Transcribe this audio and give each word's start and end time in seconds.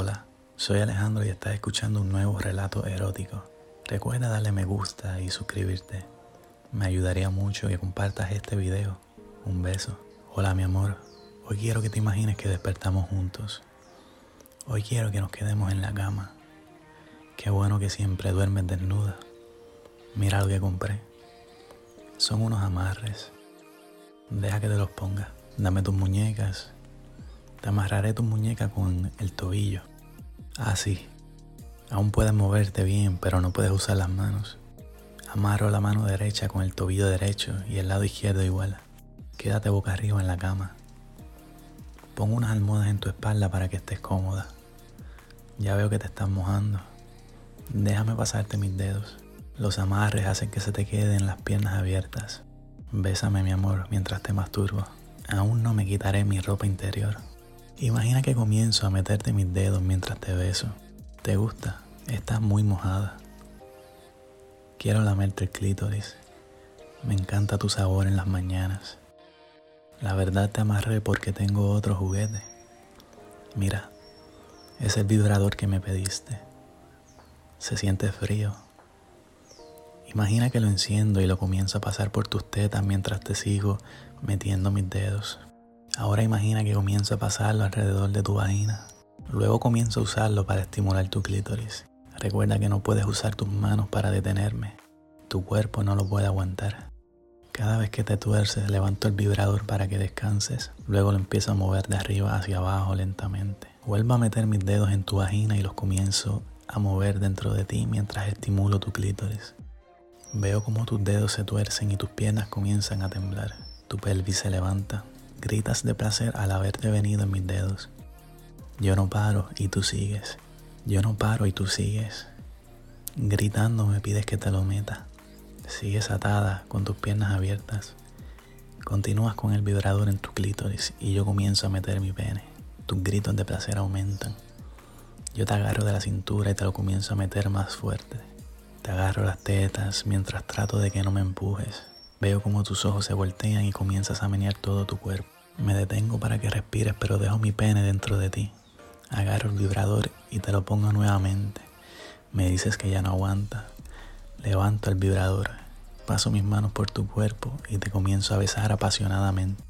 Hola, 0.00 0.26
soy 0.54 0.78
Alejandro 0.78 1.24
y 1.24 1.28
estás 1.28 1.54
escuchando 1.54 2.02
un 2.02 2.08
nuevo 2.08 2.38
relato 2.38 2.86
erótico. 2.86 3.42
Recuerda 3.84 4.28
darle 4.28 4.52
me 4.52 4.64
gusta 4.64 5.20
y 5.20 5.28
suscribirte. 5.28 6.04
Me 6.70 6.86
ayudaría 6.86 7.30
mucho 7.30 7.66
que 7.66 7.78
compartas 7.78 8.30
este 8.30 8.54
video. 8.54 8.96
Un 9.44 9.60
beso. 9.60 9.98
Hola 10.32 10.54
mi 10.54 10.62
amor, 10.62 10.98
hoy 11.46 11.56
quiero 11.56 11.82
que 11.82 11.90
te 11.90 11.98
imagines 11.98 12.36
que 12.36 12.48
despertamos 12.48 13.08
juntos. 13.08 13.64
Hoy 14.68 14.84
quiero 14.84 15.10
que 15.10 15.20
nos 15.20 15.32
quedemos 15.32 15.72
en 15.72 15.82
la 15.82 15.92
cama. 15.92 16.30
Qué 17.36 17.50
bueno 17.50 17.80
que 17.80 17.90
siempre 17.90 18.30
duermes 18.30 18.68
desnuda. 18.68 19.16
Mira 20.14 20.42
lo 20.42 20.46
que 20.46 20.60
compré. 20.60 21.00
Son 22.18 22.40
unos 22.40 22.62
amarres. 22.62 23.32
Deja 24.30 24.60
que 24.60 24.68
te 24.68 24.76
los 24.76 24.90
ponga. 24.90 25.32
Dame 25.56 25.82
tus 25.82 25.92
muñecas 25.92 26.72
te 27.60 27.68
amarraré 27.68 28.14
tu 28.14 28.22
muñeca 28.22 28.68
con 28.68 29.10
el 29.18 29.32
tobillo. 29.32 29.82
Así. 30.56 31.06
Aún 31.90 32.10
puedes 32.10 32.32
moverte 32.32 32.84
bien, 32.84 33.18
pero 33.18 33.40
no 33.40 33.52
puedes 33.52 33.70
usar 33.70 33.96
las 33.96 34.08
manos. 34.08 34.58
Amarro 35.32 35.70
la 35.70 35.80
mano 35.80 36.04
derecha 36.04 36.48
con 36.48 36.62
el 36.62 36.74
tobillo 36.74 37.08
derecho 37.08 37.54
y 37.68 37.78
el 37.78 37.88
lado 37.88 38.04
izquierdo 38.04 38.42
igual. 38.42 38.78
Quédate 39.36 39.68
boca 39.68 39.92
arriba 39.92 40.20
en 40.20 40.26
la 40.26 40.36
cama. 40.36 40.74
Pon 42.14 42.32
unas 42.32 42.50
almohadas 42.50 42.88
en 42.88 42.98
tu 42.98 43.08
espalda 43.08 43.50
para 43.50 43.68
que 43.68 43.76
estés 43.76 44.00
cómoda. 44.00 44.48
Ya 45.58 45.76
veo 45.76 45.90
que 45.90 45.98
te 45.98 46.06
estás 46.06 46.28
mojando. 46.28 46.80
Déjame 47.70 48.14
pasarte 48.14 48.56
mis 48.56 48.76
dedos. 48.76 49.18
Los 49.56 49.78
amarres 49.78 50.26
hacen 50.26 50.50
que 50.50 50.60
se 50.60 50.72
te 50.72 50.86
queden 50.86 51.26
las 51.26 51.40
piernas 51.42 51.74
abiertas. 51.74 52.42
Bésame 52.90 53.42
mi 53.42 53.52
amor 53.52 53.86
mientras 53.90 54.22
te 54.22 54.32
masturbo. 54.32 54.84
Aún 55.28 55.62
no 55.62 55.74
me 55.74 55.84
quitaré 55.84 56.24
mi 56.24 56.40
ropa 56.40 56.66
interior. 56.66 57.16
Imagina 57.80 58.22
que 58.22 58.34
comienzo 58.34 58.88
a 58.88 58.90
meterte 58.90 59.32
mis 59.32 59.54
dedos 59.54 59.80
mientras 59.80 60.18
te 60.18 60.32
beso. 60.34 60.66
¿Te 61.22 61.36
gusta? 61.36 61.80
Estás 62.08 62.40
muy 62.40 62.64
mojada. 62.64 63.18
Quiero 64.78 65.00
lamerte 65.02 65.44
el 65.44 65.50
clítoris. 65.50 66.16
Me 67.04 67.14
encanta 67.14 67.56
tu 67.56 67.68
sabor 67.68 68.08
en 68.08 68.16
las 68.16 68.26
mañanas. 68.26 68.98
La 70.00 70.14
verdad 70.14 70.50
te 70.50 70.60
amarré 70.60 71.00
porque 71.00 71.32
tengo 71.32 71.70
otro 71.70 71.94
juguete. 71.94 72.42
Mira, 73.54 73.90
es 74.80 74.96
el 74.96 75.04
vibrador 75.04 75.54
que 75.54 75.68
me 75.68 75.80
pediste. 75.80 76.40
Se 77.58 77.76
siente 77.76 78.10
frío. 78.10 78.56
Imagina 80.12 80.50
que 80.50 80.58
lo 80.58 80.66
enciendo 80.66 81.20
y 81.20 81.28
lo 81.28 81.38
comienzo 81.38 81.78
a 81.78 81.80
pasar 81.80 82.10
por 82.10 82.26
tus 82.26 82.50
tetas 82.50 82.84
mientras 82.84 83.20
te 83.20 83.36
sigo 83.36 83.78
metiendo 84.20 84.72
mis 84.72 84.90
dedos. 84.90 85.38
Ahora 85.98 86.22
imagina 86.22 86.62
que 86.62 86.74
comienzo 86.74 87.16
a 87.16 87.18
pasarlo 87.18 87.64
alrededor 87.64 88.10
de 88.10 88.22
tu 88.22 88.34
vagina. 88.34 88.86
Luego 89.32 89.58
comienzo 89.58 89.98
a 89.98 90.04
usarlo 90.04 90.46
para 90.46 90.60
estimular 90.60 91.08
tu 91.08 91.24
clítoris. 91.24 91.86
Recuerda 92.20 92.60
que 92.60 92.68
no 92.68 92.84
puedes 92.84 93.04
usar 93.04 93.34
tus 93.34 93.48
manos 93.48 93.88
para 93.88 94.12
detenerme. 94.12 94.76
Tu 95.26 95.44
cuerpo 95.44 95.82
no 95.82 95.96
lo 95.96 96.08
puede 96.08 96.26
aguantar. 96.26 96.92
Cada 97.50 97.78
vez 97.78 97.90
que 97.90 98.04
te 98.04 98.16
tuerces, 98.16 98.70
levanto 98.70 99.08
el 99.08 99.14
vibrador 99.14 99.66
para 99.66 99.88
que 99.88 99.98
descanses. 99.98 100.70
Luego 100.86 101.10
lo 101.10 101.18
empiezo 101.18 101.50
a 101.50 101.56
mover 101.56 101.88
de 101.88 101.96
arriba 101.96 102.36
hacia 102.36 102.58
abajo 102.58 102.94
lentamente. 102.94 103.66
Vuelvo 103.84 104.14
a 104.14 104.18
meter 104.18 104.46
mis 104.46 104.64
dedos 104.64 104.92
en 104.92 105.02
tu 105.02 105.16
vagina 105.16 105.56
y 105.56 105.62
los 105.62 105.72
comienzo 105.72 106.44
a 106.68 106.78
mover 106.78 107.18
dentro 107.18 107.54
de 107.54 107.64
ti 107.64 107.88
mientras 107.88 108.28
estimulo 108.28 108.78
tu 108.78 108.92
clítoris. 108.92 109.56
Veo 110.32 110.62
como 110.62 110.84
tus 110.84 111.02
dedos 111.02 111.32
se 111.32 111.42
tuercen 111.42 111.90
y 111.90 111.96
tus 111.96 112.10
piernas 112.10 112.46
comienzan 112.46 113.02
a 113.02 113.10
temblar. 113.10 113.56
Tu 113.88 113.96
pelvis 113.96 114.38
se 114.38 114.50
levanta, 114.50 115.04
Gritas 115.40 115.84
de 115.84 115.94
placer 115.94 116.36
al 116.36 116.50
haberte 116.50 116.90
venido 116.90 117.22
en 117.22 117.30
mis 117.30 117.46
dedos. 117.46 117.88
Yo 118.80 118.96
no 118.96 119.08
paro 119.08 119.48
y 119.56 119.68
tú 119.68 119.82
sigues. 119.82 120.38
Yo 120.84 121.00
no 121.00 121.16
paro 121.16 121.46
y 121.46 121.52
tú 121.52 121.66
sigues. 121.66 122.26
Gritando 123.16 123.86
me 123.86 124.00
pides 124.00 124.26
que 124.26 124.36
te 124.36 124.50
lo 124.50 124.64
meta. 124.64 125.06
Sigues 125.66 126.10
atada 126.10 126.64
con 126.68 126.84
tus 126.84 126.96
piernas 126.96 127.32
abiertas. 127.32 127.94
Continúas 128.84 129.34
con 129.34 129.52
el 129.52 129.62
vibrador 129.62 130.08
en 130.08 130.18
tu 130.18 130.32
clítoris 130.32 130.94
y 130.98 131.12
yo 131.12 131.24
comienzo 131.24 131.66
a 131.66 131.70
meter 131.70 132.00
mi 132.00 132.12
pene. 132.12 132.42
Tus 132.86 133.02
gritos 133.02 133.36
de 133.36 133.44
placer 133.44 133.78
aumentan. 133.78 134.34
Yo 135.34 135.44
te 135.44 135.54
agarro 135.54 135.84
de 135.84 135.92
la 135.92 136.00
cintura 136.00 136.50
y 136.50 136.54
te 136.54 136.64
lo 136.64 136.72
comienzo 136.72 137.14
a 137.14 137.16
meter 137.16 137.50
más 137.50 137.76
fuerte. 137.76 138.18
Te 138.82 138.90
agarro 138.90 139.24
las 139.24 139.38
tetas 139.38 140.06
mientras 140.06 140.44
trato 140.44 140.78
de 140.78 140.90
que 140.90 141.02
no 141.02 141.10
me 141.10 141.20
empujes. 141.20 141.84
Veo 142.20 142.42
como 142.42 142.64
tus 142.64 142.84
ojos 142.84 143.04
se 143.04 143.14
voltean 143.14 143.64
y 143.64 143.72
comienzas 143.72 144.22
a 144.22 144.28
menear 144.28 144.54
todo 144.54 144.86
tu 144.86 144.98
cuerpo. 144.98 145.28
Me 145.56 145.74
detengo 145.74 146.18
para 146.18 146.40
que 146.40 146.50
respires, 146.50 146.94
pero 146.98 147.18
dejo 147.18 147.38
mi 147.38 147.52
pene 147.52 147.82
dentro 147.82 148.18
de 148.18 148.28
ti. 148.28 148.50
Agarro 149.08 149.50
el 149.50 149.56
vibrador 149.56 150.10
y 150.30 150.40
te 150.40 150.50
lo 150.50 150.64
pongo 150.64 150.92
nuevamente. 150.92 151.60
Me 152.32 152.48
dices 152.48 152.76
que 152.76 152.90
ya 152.90 153.02
no 153.02 153.10
aguanta. 153.10 153.66
Levanto 154.42 154.90
el 154.90 154.96
vibrador, 154.96 155.50
paso 156.06 156.30
mis 156.30 156.44
manos 156.44 156.72
por 156.72 156.90
tu 156.90 157.06
cuerpo 157.06 157.52
y 157.68 157.78
te 157.78 157.90
comienzo 157.90 158.34
a 158.34 158.38
besar 158.38 158.72
apasionadamente. 158.72 159.67